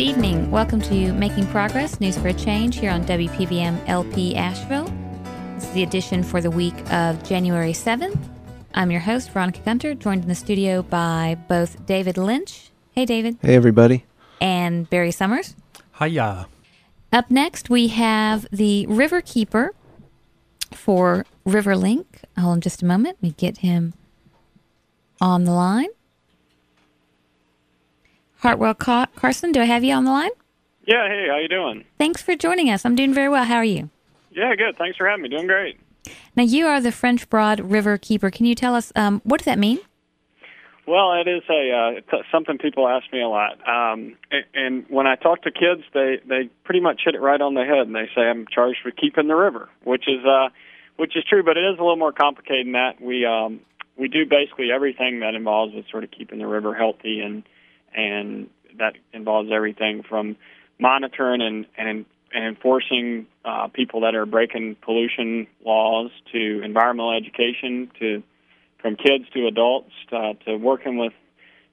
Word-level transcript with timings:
Good 0.00 0.06
evening. 0.06 0.50
Welcome 0.50 0.80
to 0.80 1.12
Making 1.12 1.46
Progress 1.48 2.00
News 2.00 2.16
for 2.16 2.28
a 2.28 2.32
Change 2.32 2.78
here 2.78 2.90
on 2.90 3.04
WPVM 3.04 3.86
LP 3.86 4.34
Asheville. 4.34 4.86
This 5.56 5.64
is 5.64 5.72
the 5.72 5.82
edition 5.82 6.22
for 6.22 6.40
the 6.40 6.50
week 6.50 6.74
of 6.90 7.22
January 7.22 7.74
7th. 7.74 8.18
I'm 8.72 8.90
your 8.90 9.02
host, 9.02 9.30
Veronica 9.30 9.60
Gunter, 9.60 9.94
joined 9.94 10.22
in 10.22 10.28
the 10.30 10.34
studio 10.34 10.80
by 10.80 11.36
both 11.48 11.84
David 11.84 12.16
Lynch. 12.16 12.70
Hey, 12.92 13.04
David. 13.04 13.36
Hey, 13.42 13.54
everybody. 13.54 14.06
And 14.40 14.88
Barry 14.88 15.10
Summers. 15.10 15.54
Hiya. 15.98 16.48
Up 17.12 17.30
next, 17.30 17.68
we 17.68 17.88
have 17.88 18.46
the 18.50 18.86
River 18.86 19.20
Keeper 19.20 19.74
for 20.72 21.26
Riverlink. 21.46 22.06
Hold 22.38 22.52
on 22.52 22.60
just 22.62 22.80
a 22.80 22.86
moment. 22.86 23.18
Let 23.18 23.22
me 23.22 23.34
get 23.36 23.58
him 23.58 23.92
on 25.20 25.44
the 25.44 25.52
line. 25.52 25.90
Hartwell 28.40 28.74
Car- 28.74 29.08
Carson, 29.16 29.52
do 29.52 29.60
I 29.60 29.64
have 29.64 29.84
you 29.84 29.94
on 29.94 30.04
the 30.04 30.10
line? 30.10 30.30
Yeah, 30.86 31.08
hey, 31.08 31.26
how 31.30 31.38
you 31.38 31.48
doing? 31.48 31.84
Thanks 31.98 32.22
for 32.22 32.34
joining 32.34 32.70
us. 32.70 32.84
I'm 32.84 32.94
doing 32.94 33.12
very 33.12 33.28
well. 33.28 33.44
How 33.44 33.56
are 33.56 33.64
you? 33.64 33.90
Yeah, 34.30 34.54
good. 34.56 34.76
Thanks 34.78 34.96
for 34.96 35.06
having 35.06 35.22
me. 35.22 35.28
Doing 35.28 35.46
great. 35.46 35.78
Now, 36.34 36.44
you 36.44 36.66
are 36.66 36.80
the 36.80 36.90
French 36.90 37.28
Broad 37.28 37.60
River 37.60 37.98
Keeper. 37.98 38.30
Can 38.30 38.46
you 38.46 38.54
tell 38.54 38.74
us 38.74 38.92
um, 38.96 39.20
what 39.24 39.40
does 39.40 39.44
that 39.44 39.58
mean? 39.58 39.78
Well, 40.86 41.12
it 41.12 41.28
is 41.28 41.42
a 41.50 42.00
uh, 42.10 42.22
something 42.32 42.58
people 42.58 42.88
ask 42.88 43.12
me 43.12 43.20
a 43.20 43.28
lot, 43.28 43.60
um, 43.68 44.16
and, 44.32 44.44
and 44.54 44.84
when 44.88 45.06
I 45.06 45.14
talk 45.14 45.42
to 45.42 45.52
kids, 45.52 45.82
they 45.94 46.18
they 46.26 46.48
pretty 46.64 46.80
much 46.80 47.02
hit 47.04 47.14
it 47.14 47.20
right 47.20 47.40
on 47.40 47.54
the 47.54 47.62
head, 47.62 47.86
and 47.86 47.94
they 47.94 48.08
say 48.12 48.22
I'm 48.22 48.46
charged 48.52 48.78
with 48.84 48.96
keeping 48.96 49.28
the 49.28 49.36
river, 49.36 49.68
which 49.84 50.08
is 50.08 50.24
uh, 50.26 50.48
which 50.96 51.16
is 51.16 51.22
true, 51.28 51.44
but 51.44 51.56
it 51.56 51.60
is 51.60 51.78
a 51.78 51.82
little 51.82 51.96
more 51.96 52.10
complicated 52.10 52.66
than 52.66 52.72
that. 52.72 53.00
We 53.00 53.24
um, 53.24 53.60
we 53.96 54.08
do 54.08 54.24
basically 54.26 54.72
everything 54.72 55.20
that 55.20 55.34
involves 55.34 55.74
with 55.74 55.84
sort 55.90 56.02
of 56.02 56.10
keeping 56.10 56.38
the 56.40 56.48
river 56.48 56.74
healthy, 56.74 57.20
and 57.20 57.44
and 57.94 58.48
that 58.78 58.94
involves 59.12 59.50
everything 59.52 60.02
from 60.08 60.36
monitoring 60.78 61.40
and 61.42 61.66
and, 61.76 62.06
and 62.32 62.44
enforcing 62.44 63.26
uh, 63.44 63.68
people 63.68 64.00
that 64.02 64.14
are 64.14 64.26
breaking 64.26 64.76
pollution 64.82 65.46
laws 65.64 66.10
to 66.32 66.62
environmental 66.62 67.12
education 67.16 67.90
to 67.98 68.22
from 68.80 68.96
kids 68.96 69.24
to 69.34 69.46
adults 69.46 69.92
uh, 70.12 70.32
to 70.44 70.56
working 70.56 70.96
with 70.96 71.12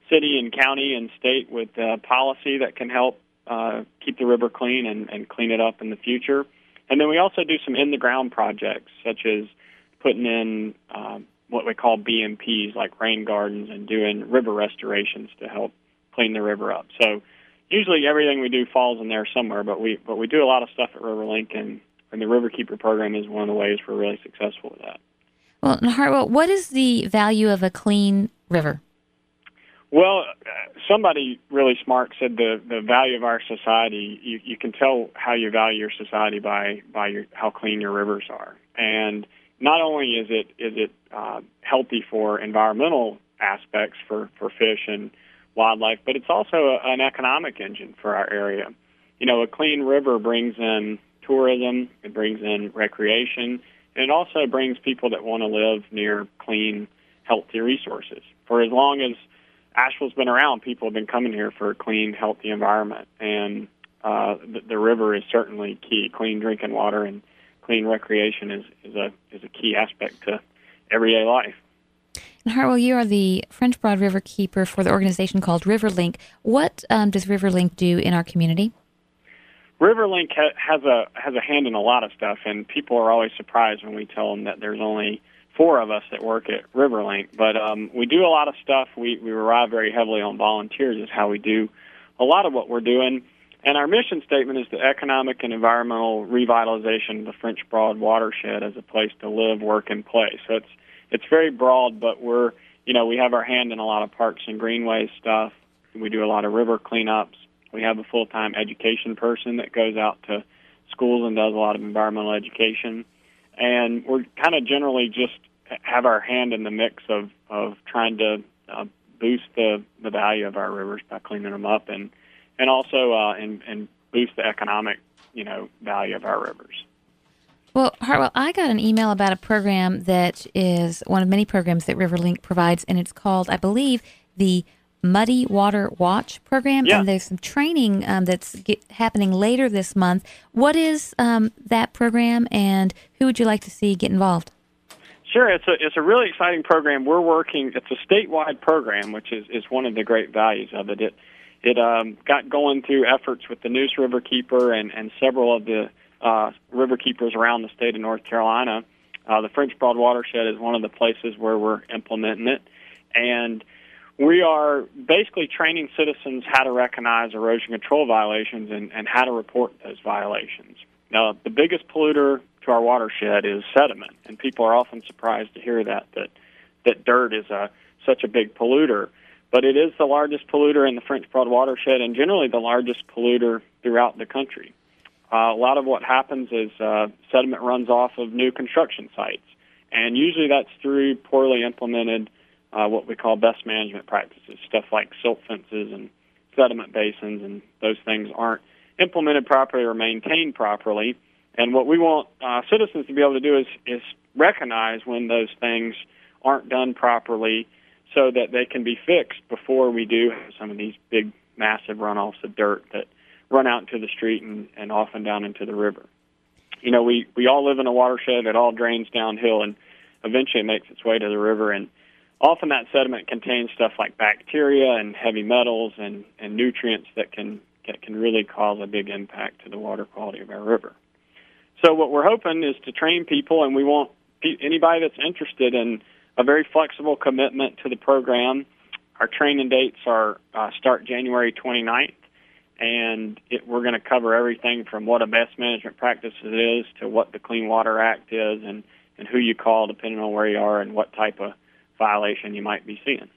city 0.10 0.40
and 0.40 0.54
county 0.54 0.96
and 0.96 1.10
state 1.20 1.50
with 1.52 1.70
uh, 1.78 1.98
policy 1.98 2.60
that 2.60 2.76
can 2.76 2.90
help 2.90 3.20
uh, 3.48 3.84
keep 4.04 4.18
the 4.18 4.26
river 4.26 4.50
clean 4.50 4.86
and, 4.86 5.10
and 5.10 5.28
clean 5.30 5.52
it 5.52 5.62
up 5.62 5.82
in 5.82 5.90
the 5.90 5.96
future. 5.96 6.46
And 6.90 7.00
then 7.00 7.10
we 7.10 7.18
also 7.18 7.44
do 7.44 7.56
some 7.66 7.76
in 7.76 7.92
the 7.92 7.98
ground 7.98 8.32
projects, 8.32 8.92
such 9.06 9.26
as 9.26 9.46
putting 10.02 10.26
in 10.26 10.76
um, 10.94 11.26
what 11.50 11.66
we 11.66 11.74
call 11.74 11.98
BMPs, 11.98 12.76
like 12.76 13.00
rain 13.00 13.26
gardens, 13.26 13.70
and 13.70 13.88
doing 13.88 14.30
river 14.30 14.54
restorations 14.54 15.30
to 15.40 15.48
help 15.48 15.74
clean 16.18 16.34
the 16.34 16.42
river 16.42 16.74
up. 16.74 16.88
So 17.00 17.22
usually 17.70 18.08
everything 18.08 18.42
we 18.42 18.50
do 18.50 18.66
falls 18.66 19.00
in 19.00 19.08
there 19.08 19.28
somewhere, 19.34 19.64
but 19.64 19.80
we 19.80 20.00
but 20.06 20.18
we 20.18 20.28
do 20.28 20.44
a 20.44 20.46
lot 20.46 20.64
of 20.64 20.70
stuff 20.74 20.90
at 20.96 21.02
Riverlink, 21.02 21.58
and, 21.58 21.80
and 22.12 22.22
the 22.22 22.26
Riverkeeper 22.26 22.80
program 22.80 23.16
is 23.16 23.28
one 23.28 23.44
of 23.44 23.48
the 23.48 23.54
ways 23.54 23.80
we're 23.88 23.96
really 23.96 24.20
successful 24.24 24.72
with 24.72 24.82
that. 24.82 25.00
Well, 25.62 25.80
Hartwell, 25.92 26.28
what 26.28 26.50
is 26.50 26.70
the 26.70 27.08
value 27.08 27.50
of 27.50 27.64
a 27.64 27.70
clean 27.70 28.30
river? 28.50 28.82
Well, 29.90 30.26
somebody 30.90 31.40
really 31.50 31.78
smart 31.84 32.14
said 32.20 32.36
the 32.36 32.62
the 32.68 32.82
value 32.82 33.16
of 33.16 33.24
our 33.24 33.42
society. 33.48 34.20
You, 34.24 34.40
you 34.44 34.58
can 34.58 34.72
tell 34.72 35.10
how 35.14 35.34
you 35.34 35.52
value 35.52 35.80
your 35.80 35.92
society 35.92 36.40
by 36.40 36.82
by 36.92 37.08
your, 37.08 37.26
how 37.32 37.52
clean 37.52 37.80
your 37.80 37.92
rivers 37.92 38.26
are, 38.30 38.58
and 38.76 39.26
not 39.60 39.82
only 39.82 40.08
is 40.16 40.28
it 40.30 40.48
is 40.58 40.74
it 40.76 40.92
uh, 41.16 41.42
healthy 41.62 42.04
for 42.10 42.40
environmental 42.40 43.18
aspects 43.40 43.98
for 44.08 44.30
for 44.38 44.50
fish 44.50 44.88
and 44.88 45.12
wildlife, 45.58 46.00
but 46.06 46.16
it's 46.16 46.30
also 46.30 46.80
an 46.84 47.02
economic 47.02 47.60
engine 47.60 47.96
for 48.02 48.16
our 48.16 48.32
area. 48.32 48.68
You 49.20 49.26
know, 49.26 49.42
a 49.42 49.48
clean 49.48 49.82
river 49.82 50.20
brings 50.20 50.56
in 50.58 51.00
tourism, 51.24 51.90
it 52.04 52.14
brings 52.14 52.42
in 52.42 52.72
recreation, 52.74 53.60
and 53.96 54.04
it 54.04 54.10
also 54.12 54.46
brings 54.46 54.78
people 54.78 55.10
that 55.10 55.24
want 55.24 55.42
to 55.42 55.48
live 55.48 55.84
near 55.92 56.28
clean, 56.38 56.88
healthy 57.24 57.60
resources. 57.60 58.22
For 58.46 58.62
as 58.62 58.72
long 58.72 59.02
as 59.02 59.18
Asheville's 59.76 60.14
been 60.14 60.30
around, 60.30 60.62
people 60.62 60.88
have 60.88 60.94
been 60.94 61.08
coming 61.08 61.34
here 61.34 61.52
for 61.52 61.72
a 61.72 61.76
clean, 61.76 62.14
healthy 62.14 62.50
environment, 62.52 63.08
and 63.20 63.68
uh, 64.04 64.36
the, 64.36 64.62
the 64.70 64.78
river 64.78 65.16
is 65.16 65.24
certainly 65.32 65.80
key. 65.90 66.10
Clean 66.14 66.40
drinking 66.40 66.72
water 66.72 67.04
and 67.04 67.24
clean 67.64 67.86
recreation 67.86 68.52
is, 68.52 68.66
is 68.84 68.96
a 68.96 69.12
is 69.32 69.44
a 69.44 69.50
key 69.50 69.76
aspect 69.76 70.24
to 70.24 70.40
everyday 70.90 71.26
life. 71.26 71.56
And 72.48 72.82
you 72.82 72.96
are 72.96 73.04
the 73.04 73.44
French 73.50 73.82
Broad 73.82 74.00
River 74.00 74.22
Keeper 74.22 74.66
for 74.66 74.82
the 74.82 74.90
organization 74.90 75.42
called 75.42 75.64
Riverlink. 75.64 76.16
What 76.44 76.86
um, 76.90 77.10
does 77.10 77.26
Riverlink 77.26 77.76
do 77.76 77.98
in 77.98 78.14
our 78.14 78.24
community? 78.24 78.72
Riverlink 79.82 80.32
ha- 80.34 80.56
has 80.56 80.82
a 80.84 81.08
has 81.14 81.36
a 81.36 81.42
hand 81.42 81.68
in 81.68 81.74
a 81.74 81.82
lot 81.82 82.06
of 82.06 82.12
stuff, 82.16 82.38
and 82.46 82.66
people 82.66 82.98
are 82.98 83.12
always 83.12 83.32
surprised 83.36 83.84
when 83.84 83.96
we 83.96 84.06
tell 84.06 84.34
them 84.34 84.46
that 84.46 84.62
there's 84.62 84.80
only 84.80 85.22
four 85.58 85.82
of 85.82 85.92
us 85.92 86.04
that 86.12 86.24
work 86.24 86.50
at 86.50 86.72
Riverlink. 86.72 87.36
But 87.36 87.58
um, 87.58 87.90
we 87.94 88.06
do 88.06 88.22
a 88.26 88.30
lot 88.30 88.48
of 88.48 88.56
stuff. 88.64 88.88
We 88.96 89.20
we 89.22 89.32
rely 89.32 89.68
very 89.70 89.92
heavily 89.92 90.22
on 90.22 90.38
volunteers. 90.38 91.04
Is 91.04 91.10
how 91.14 91.30
we 91.30 91.40
do 91.40 91.68
a 92.18 92.24
lot 92.24 92.46
of 92.46 92.54
what 92.54 92.70
we're 92.70 92.80
doing. 92.80 93.24
And 93.66 93.76
our 93.76 93.88
mission 93.88 94.22
statement 94.26 94.58
is 94.60 94.68
the 94.72 94.80
economic 94.80 95.44
and 95.44 95.52
environmental 95.52 96.26
revitalization 96.26 97.20
of 97.20 97.26
the 97.26 97.34
French 97.34 97.60
Broad 97.70 97.98
watershed 97.98 98.64
as 98.64 98.78
a 98.78 98.82
place 98.82 99.12
to 99.20 99.30
live, 99.30 99.62
work, 99.62 99.90
and 99.90 100.06
play. 100.06 100.40
So 100.48 100.56
it's 100.56 100.70
it's 101.12 101.24
very 101.30 101.52
broad, 101.52 102.00
but 102.00 102.22
we're 102.22 102.52
you 102.86 102.94
know 102.94 103.06
we 103.06 103.18
have 103.18 103.34
our 103.34 103.44
hand 103.44 103.72
in 103.72 103.80
a 103.80 103.86
lot 103.86 104.04
of 104.04 104.12
parks 104.12 104.42
and 104.48 104.60
greenways 104.60 105.10
stuff. 105.20 105.54
We 105.94 106.10
do 106.10 106.24
a 106.24 106.28
lot 106.28 106.46
of 106.46 106.54
river 106.54 106.78
cleanups. 106.80 107.36
We 107.72 107.84
have 107.84 108.00
a 108.00 108.04
full 108.04 108.26
time 108.26 108.56
education 108.56 109.16
person 109.16 109.58
that 109.58 109.72
goes 109.72 109.98
out 109.98 110.22
to 110.24 110.44
schools 110.92 111.28
and 111.28 111.36
does 111.36 111.54
a 111.54 111.58
lot 111.58 111.76
of 111.76 111.82
environmental 111.82 112.34
education. 112.34 113.06
And 113.58 114.06
we're 114.06 114.26
kind 114.42 114.56
of 114.56 114.66
generally 114.66 115.10
just 115.10 115.38
have 115.82 116.06
our 116.06 116.20
hand 116.20 116.54
in 116.54 116.64
the 116.64 116.72
mix 116.72 117.04
of, 117.10 117.30
of 117.50 117.76
trying 117.86 118.18
to 118.20 118.44
uh, 118.70 118.86
boost 119.20 119.44
the, 119.56 119.84
the 120.02 120.10
value 120.10 120.48
of 120.48 120.56
our 120.58 120.72
rivers 120.72 121.02
by 121.10 121.20
cleaning 121.20 121.52
them 121.52 121.66
up 121.66 121.90
and, 121.90 122.12
and 122.60 122.70
also 122.70 123.14
uh, 123.14 123.34
and, 123.34 123.62
and 123.68 123.88
boost 124.12 124.36
the 124.36 124.46
economic 124.46 125.00
you 125.34 125.44
know 125.44 125.70
value 125.82 126.16
of 126.16 126.26
our 126.26 126.40
rivers. 126.40 126.84
Well, 127.74 127.96
Hartwell, 128.02 128.32
I 128.34 128.52
got 128.54 128.70
an 128.70 128.80
email 128.80 129.12
about 129.12 129.34
a 129.34 129.36
program 129.36 130.02
that 130.04 130.48
is 130.56 131.04
one 131.06 131.22
of 131.22 131.28
many 131.28 131.46
programs 131.46 131.86
that 131.86 131.96
Riverlink 131.96 132.42
provides, 132.42 132.84
and 132.86 132.98
it's 132.98 133.12
called, 133.12 133.50
I 133.50 133.58
believe, 133.58 134.02
the 134.36 134.66
Muddy 135.04 135.46
Water 135.46 135.92
Watch 135.98 136.44
program, 136.44 136.86
yeah. 136.86 137.00
and 137.00 137.08
there's 137.08 137.24
some 137.24 137.38
training 137.38 138.08
um, 138.08 138.26
that's 138.26 138.56
get, 138.56 138.84
happening 138.92 139.32
later 139.32 139.70
this 139.70 139.96
month. 139.96 140.26
What 140.52 140.76
is 140.76 141.14
um, 141.20 141.52
that 141.66 141.94
program, 141.94 142.48
and 142.52 142.94
who 143.20 143.26
would 143.26 143.40
you 143.40 143.46
like 143.46 143.62
to 143.62 143.72
see 143.72 143.96
get 143.96 144.12
involved? 144.12 144.52
Sure, 145.32 145.50
it's 145.50 145.68
a 145.68 145.74
it's 145.80 145.98
a 145.98 146.02
really 146.02 146.30
exciting 146.30 146.64
program. 146.64 147.06
We're 147.06 147.22
working. 147.22 147.74
It's 147.76 147.92
a 147.92 148.14
statewide 148.14 148.62
program, 148.62 149.12
which 149.12 149.32
is 149.32 149.46
is 149.50 149.66
one 149.70 149.86
of 149.86 149.94
the 149.94 150.04
great 150.04 150.32
values 150.32 150.70
of 150.74 150.90
it. 150.90 151.02
It 151.02 151.14
it 151.64 151.78
um, 151.78 152.18
got 152.26 152.50
going 152.50 152.82
through 152.82 153.06
efforts 153.06 153.50
with 153.50 153.62
the 153.62 153.70
Neuse 153.70 153.96
River 153.98 154.22
Keeper 154.22 154.74
and 154.74 154.92
and 154.92 155.12
several 155.20 155.56
of 155.56 155.66
the 155.66 155.90
uh, 156.22 156.52
river 156.72 156.98
keepers 156.98 157.34
around 157.36 157.62
the 157.62 157.70
state 157.76 157.96
of 157.96 158.02
North 158.02 158.24
Carolina. 158.24 158.84
Uh, 159.28 159.42
the 159.42 159.50
French 159.50 159.78
Broad 159.78 159.98
Watershed 159.98 160.48
is 160.48 160.60
one 160.60 160.76
of 160.76 160.82
the 160.82 160.90
places 160.90 161.38
where 161.38 161.58
we're 161.58 161.82
implementing 161.94 162.48
it, 162.48 162.62
and 163.14 163.64
we 164.18 164.42
are 164.42 164.82
basically 164.82 165.48
training 165.48 165.90
citizens 165.96 166.44
how 166.48 166.64
to 166.64 166.72
recognize 166.72 167.34
erosion 167.34 167.72
control 167.72 168.08
violations 168.08 168.72
and, 168.72 168.92
and 168.94 169.08
how 169.08 169.26
to 169.26 169.32
report 169.32 169.74
those 169.84 170.00
violations. 170.04 170.78
Now, 171.12 171.38
the 171.44 171.50
biggest 171.50 171.88
polluter 171.88 172.42
to 172.64 172.72
our 172.72 172.82
watershed 172.82 173.46
is 173.46 173.64
sediment, 173.78 174.16
and 174.26 174.38
people 174.38 174.66
are 174.66 174.76
often 174.76 175.04
surprised 175.06 175.54
to 175.54 175.62
hear 175.62 175.84
that 175.84 176.08
that 176.16 176.30
that 176.86 177.06
dirt 177.06 177.34
is 177.34 177.50
a 177.50 177.70
such 178.06 178.24
a 178.24 178.28
big 178.28 178.56
polluter. 178.56 179.10
But 179.52 179.64
it 179.64 179.78
is 179.78 179.94
the 179.98 180.06
largest 180.06 180.48
polluter 180.48 180.88
in 180.88 180.96
the 180.96 181.02
French 181.02 181.30
Broad 181.32 181.48
watershed, 181.48 182.02
and 182.02 182.16
generally 182.16 182.48
the 182.50 182.60
largest 182.60 183.08
polluter 183.08 183.62
throughout 183.82 184.18
the 184.18 184.26
country. 184.26 184.74
Uh, 185.32 185.52
a 185.54 185.58
lot 185.58 185.78
of 185.78 185.86
what 185.86 186.04
happens 186.04 186.50
is 186.52 186.72
uh, 186.80 187.08
sediment 187.32 187.62
runs 187.62 187.90
off 187.90 188.12
of 188.18 188.32
new 188.32 188.52
construction 188.52 189.10
sites, 189.16 189.44
and 189.92 190.18
usually 190.18 190.48
that's 190.48 190.70
through 190.82 191.16
poorly 191.16 191.64
implemented 191.64 192.30
uh, 192.72 192.88
what 192.88 193.08
we 193.08 193.16
call 193.16 193.36
best 193.36 193.66
management 193.66 194.08
practices, 194.08 194.58
stuff 194.68 194.86
like 194.92 195.10
silt 195.22 195.40
fences 195.48 195.92
and 195.92 196.10
sediment 196.56 196.94
basins, 196.94 197.44
and 197.44 197.62
those 197.82 197.98
things 198.06 198.30
aren't 198.36 198.62
implemented 199.00 199.46
properly 199.46 199.84
or 199.84 199.94
maintained 199.94 200.56
properly. 200.56 201.18
And 201.58 201.74
what 201.74 201.88
we 201.88 201.98
want 201.98 202.28
uh, 202.42 202.62
citizens 202.70 203.08
to 203.08 203.14
be 203.14 203.22
able 203.22 203.34
to 203.34 203.40
do 203.40 203.58
is, 203.58 203.66
is 203.86 204.02
recognize 204.36 205.02
when 205.06 205.28
those 205.28 205.50
things 205.60 205.96
aren't 206.44 206.70
done 206.70 206.94
properly 206.94 207.68
so 208.14 208.32
that 208.32 208.52
they 208.52 208.66
can 208.66 208.84
be 208.84 208.98
fixed 209.06 209.42
before 209.50 209.92
we 209.92 210.06
do 210.06 210.30
have 210.32 210.54
some 210.60 210.72
of 210.72 210.78
these 210.78 210.94
big, 211.10 211.32
massive 211.58 211.98
runoffs 211.98 212.42
of 212.44 212.56
dirt 212.56 212.84
that 212.94 213.06
run 213.50 213.68
out 213.68 213.82
into 213.82 214.00
the 214.00 214.12
street 214.12 214.44
and, 214.44 214.68
and 214.76 214.92
often 214.92 215.24
down 215.24 215.44
into 215.44 215.66
the 215.66 215.76
river. 215.76 216.06
You 216.82 216.92
know, 216.92 217.04
we, 217.04 217.28
we 217.36 217.48
all 217.48 217.68
live 217.68 217.80
in 217.80 217.88
a 217.88 217.92
watershed 217.92 218.46
that 218.46 218.56
all 218.56 218.72
drains 218.72 219.08
downhill 219.10 219.64
and 219.64 219.76
eventually 220.24 220.64
makes 220.64 220.88
its 220.90 221.04
way 221.04 221.18
to 221.18 221.28
the 221.28 221.38
river. 221.38 221.72
And 221.72 221.90
often 222.40 222.70
that 222.70 222.86
sediment 222.92 223.28
contains 223.28 223.70
stuff 223.74 223.94
like 223.98 224.18
bacteria 224.18 224.94
and 225.00 225.16
heavy 225.16 225.44
metals 225.44 225.94
and, 225.98 226.24
and 226.40 226.56
nutrients 226.56 227.08
that 227.16 227.32
can 227.32 227.62
that 227.88 228.02
can 228.02 228.18
really 228.18 228.44
cause 228.44 228.80
a 228.82 228.86
big 228.86 229.08
impact 229.08 229.64
to 229.64 229.70
the 229.70 229.78
water 229.78 230.04
quality 230.04 230.40
of 230.40 230.50
our 230.50 230.62
river. 230.62 230.94
So 231.84 231.94
what 231.94 232.12
we're 232.12 232.28
hoping 232.28 232.62
is 232.64 232.76
to 232.84 232.92
train 232.92 233.24
people, 233.24 233.64
and 233.64 233.74
we 233.74 233.86
want 233.86 234.12
anybody 234.44 235.02
that's 235.02 235.18
interested 235.26 235.74
in 235.74 236.02
a 236.38 236.44
very 236.44 236.68
flexible 236.72 237.16
commitment 237.16 237.78
to 237.84 237.90
the 237.90 237.96
program. 237.96 238.66
Our 239.20 239.28
training 239.28 239.70
dates 239.70 239.98
are 240.06 240.40
uh, 240.54 240.70
start 240.78 241.06
January 241.06 241.54
29th, 241.54 242.14
and 242.80 243.40
it, 243.50 243.68
we're 243.68 243.82
going 243.82 243.94
to 243.94 244.00
cover 244.00 244.34
everything 244.34 244.86
from 244.86 245.06
what 245.06 245.22
a 245.22 245.28
best 245.28 245.58
management 245.58 245.98
practice 245.98 246.34
is 246.44 246.86
to 247.00 247.08
what 247.08 247.32
the 247.32 247.40
Clean 247.40 247.68
Water 247.68 248.00
Act 248.00 248.32
is, 248.32 248.64
and 248.64 248.84
and 249.18 249.28
who 249.28 249.38
you 249.38 249.56
call 249.56 249.88
depending 249.88 250.20
on 250.20 250.32
where 250.32 250.48
you 250.48 250.60
are 250.60 250.82
and 250.82 250.94
what 250.94 251.12
type 251.14 251.40
of 251.40 251.54
violation 251.98 252.54
you 252.54 252.62
might 252.62 252.86
be 252.86 253.02
seeing. 253.04 253.30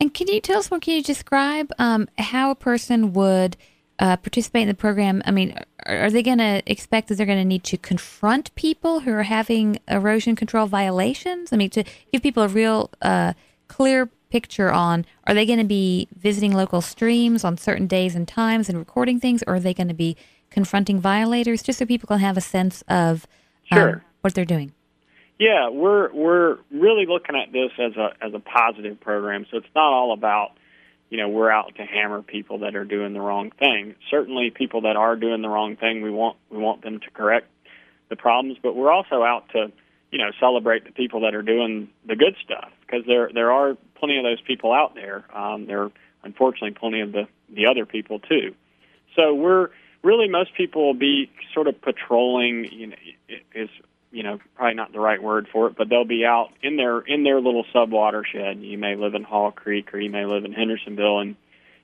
And 0.00 0.14
can 0.14 0.28
you 0.28 0.40
tell 0.40 0.58
us 0.58 0.70
more? 0.70 0.80
Can 0.80 0.94
you 0.94 1.02
describe 1.02 1.72
um, 1.78 2.08
how 2.16 2.50
a 2.50 2.54
person 2.54 3.12
would 3.12 3.56
uh, 3.98 4.16
participate 4.16 4.62
in 4.62 4.68
the 4.68 4.74
program? 4.74 5.22
I 5.26 5.30
mean, 5.30 5.58
are, 5.84 6.04
are 6.04 6.10
they 6.10 6.22
going 6.22 6.38
to 6.38 6.62
expect 6.66 7.08
that 7.08 7.16
they're 7.16 7.26
going 7.26 7.38
to 7.38 7.44
need 7.44 7.64
to 7.64 7.76
confront 7.76 8.54
people 8.54 9.00
who 9.00 9.12
are 9.12 9.24
having 9.24 9.78
erosion 9.88 10.36
control 10.36 10.66
violations? 10.66 11.52
I 11.52 11.56
mean, 11.56 11.70
to 11.70 11.84
give 12.12 12.22
people 12.22 12.42
a 12.42 12.48
real 12.48 12.90
uh, 13.02 13.34
clear 13.68 14.08
picture 14.30 14.70
on 14.70 15.04
are 15.26 15.34
they 15.34 15.44
going 15.44 15.58
to 15.58 15.64
be 15.64 16.08
visiting 16.16 16.52
local 16.52 16.80
streams 16.80 17.44
on 17.44 17.56
certain 17.58 17.86
days 17.86 18.14
and 18.14 18.26
times 18.26 18.68
and 18.68 18.78
recording 18.78 19.20
things, 19.20 19.42
or 19.46 19.56
are 19.56 19.60
they 19.60 19.74
going 19.74 19.88
to 19.88 19.94
be 19.94 20.16
confronting 20.50 21.00
violators? 21.00 21.62
Just 21.62 21.78
so 21.78 21.86
people 21.86 22.06
can 22.06 22.18
have 22.18 22.36
a 22.36 22.40
sense 22.40 22.82
of 22.88 23.26
um, 23.70 23.78
sure. 23.78 24.04
what 24.20 24.34
they're 24.34 24.44
doing. 24.44 24.72
Yeah, 25.38 25.70
we're 25.70 26.12
we're 26.12 26.58
really 26.70 27.06
looking 27.06 27.34
at 27.34 27.52
this 27.52 27.70
as 27.78 27.96
a 27.96 28.10
as 28.20 28.34
a 28.34 28.40
positive 28.40 29.00
program. 29.00 29.46
So 29.50 29.58
it's 29.58 29.74
not 29.74 29.92
all 29.92 30.12
about 30.12 30.52
you 31.08 31.18
know 31.18 31.28
we're 31.28 31.50
out 31.50 31.74
to 31.76 31.82
hammer 31.82 32.22
people 32.22 32.58
that 32.60 32.76
are 32.76 32.84
doing 32.84 33.14
the 33.14 33.20
wrong 33.20 33.50
thing. 33.58 33.94
Certainly, 34.10 34.50
people 34.50 34.82
that 34.82 34.96
are 34.96 35.16
doing 35.16 35.42
the 35.42 35.48
wrong 35.48 35.76
thing, 35.76 36.02
we 36.02 36.10
want 36.10 36.36
we 36.50 36.58
want 36.58 36.82
them 36.82 37.00
to 37.00 37.10
correct 37.10 37.46
the 38.10 38.16
problems, 38.16 38.58
but 38.62 38.76
we're 38.76 38.92
also 38.92 39.22
out 39.22 39.48
to 39.52 39.72
you 40.10 40.18
know 40.18 40.30
celebrate 40.38 40.84
the 40.84 40.92
people 40.92 41.20
that 41.22 41.34
are 41.34 41.42
doing 41.42 41.88
the 42.06 42.16
good 42.16 42.36
stuff 42.44 42.70
because 42.90 43.06
there 43.06 43.30
there 43.32 43.52
are 43.52 43.76
plenty 43.96 44.18
of 44.18 44.24
those 44.24 44.40
people 44.40 44.72
out 44.72 44.94
there. 44.94 45.24
Um, 45.34 45.66
there 45.66 45.84
are 45.84 45.92
unfortunately 46.22 46.72
plenty 46.72 47.00
of 47.00 47.12
the 47.12 47.28
the 47.48 47.66
other 47.66 47.86
people 47.86 48.18
too. 48.20 48.54
So 49.16 49.34
we're 49.34 49.70
really 50.02 50.28
most 50.28 50.54
people 50.54 50.86
will 50.86 50.94
be 50.94 51.30
sort 51.54 51.68
of 51.68 51.80
patrolling. 51.80 52.66
You 52.72 52.86
know, 52.88 52.96
is 53.54 53.68
you 54.10 54.22
know 54.22 54.38
probably 54.56 54.74
not 54.74 54.92
the 54.92 55.00
right 55.00 55.22
word 55.22 55.48
for 55.52 55.68
it, 55.68 55.76
but 55.76 55.88
they'll 55.88 56.04
be 56.04 56.24
out 56.24 56.50
in 56.62 56.76
their 56.76 57.00
in 57.00 57.24
their 57.24 57.40
little 57.40 57.64
sub 57.72 57.90
watershed. 57.90 58.60
You 58.60 58.78
may 58.78 58.96
live 58.96 59.14
in 59.14 59.22
Hall 59.22 59.50
Creek, 59.50 59.94
or 59.94 60.00
you 60.00 60.10
may 60.10 60.24
live 60.24 60.44
in 60.44 60.52
Hendersonville, 60.52 61.20
and 61.20 61.36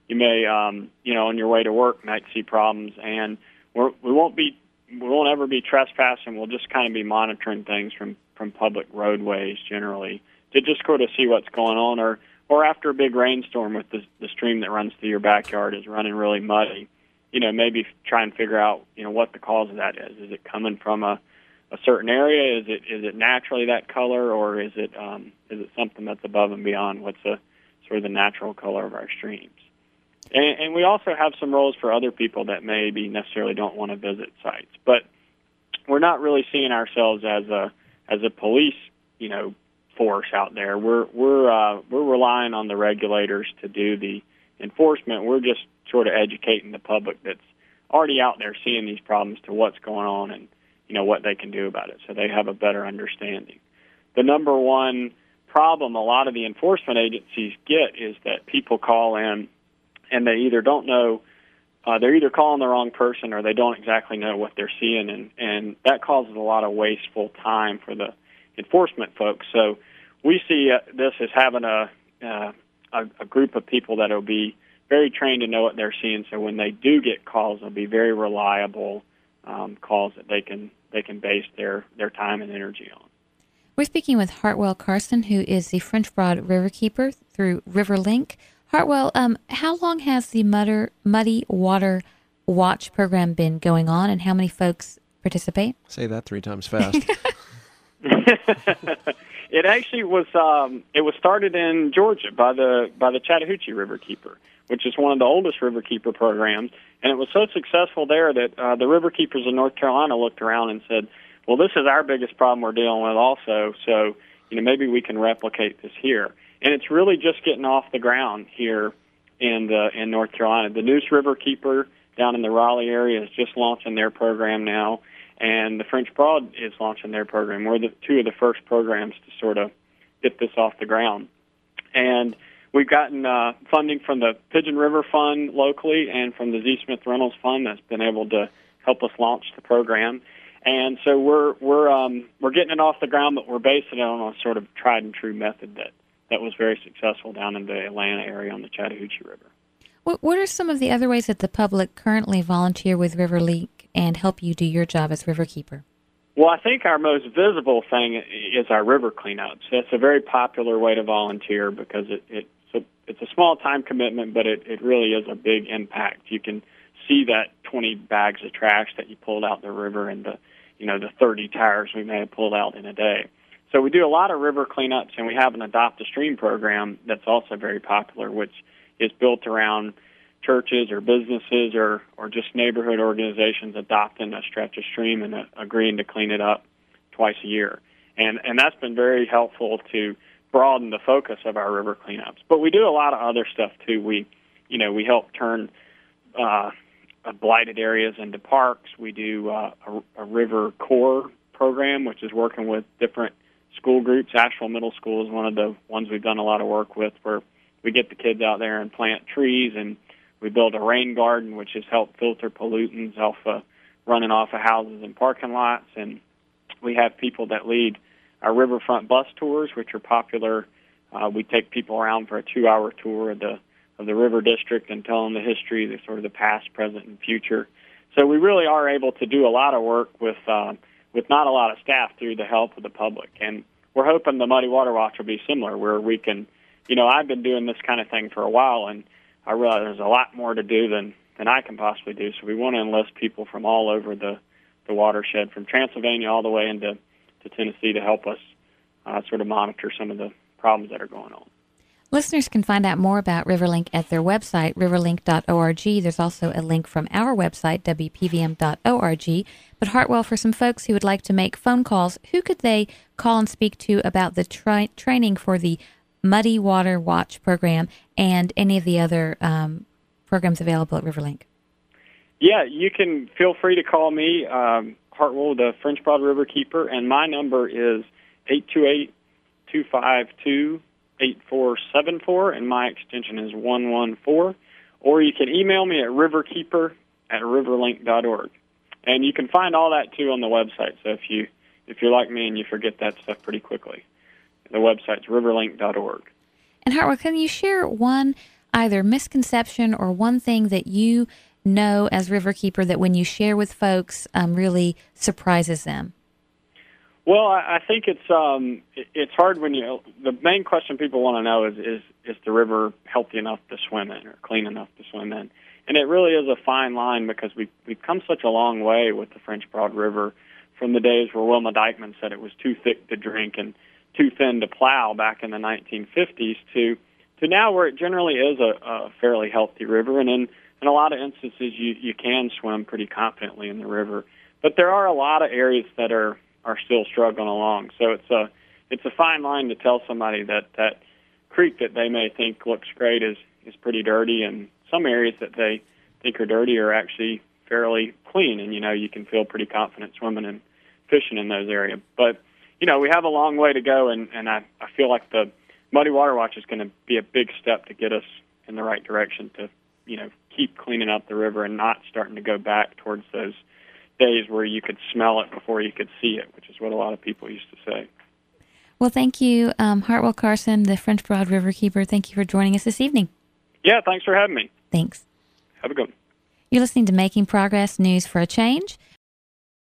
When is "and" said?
3.01-3.37, 18.23-18.33, 26.51-26.63, 30.31-30.59, 30.59-30.73, 50.31-50.47, 60.11-60.27, 65.09-65.31, 65.37-65.75, 82.41-82.51, 94.09-94.21, 107.01-107.11, 110.69-110.81, 116.61-116.73, 125.39-125.79, 131.93-132.35, 136.13-136.33, 140.63-140.99, 145.03-145.13, 153.97-154.17, 170.09-170.25, 175.17-175.27, 185.23-185.35, 188.17-188.39, 188.43-188.57, 208.81-208.91, 209.75-209.97, 215.03-215.15, 215.95-216.19, 224.91-225.03, 227.05-227.17, 233.41-233.63, 238.87-239.03, 263.39-263.49, 268.17-268.51, 276.87-277.09, 282.51-282.67, 289.03-289.25, 292.47-292.57, 296.83-296.93, 315.89-315.97, 323.57-323.73, 330.19-330.29, 344.43-344.69, 348.59-348.73, 350.45-350.61, 354.09-354.29, 354.33-354.49, 361.63-361.77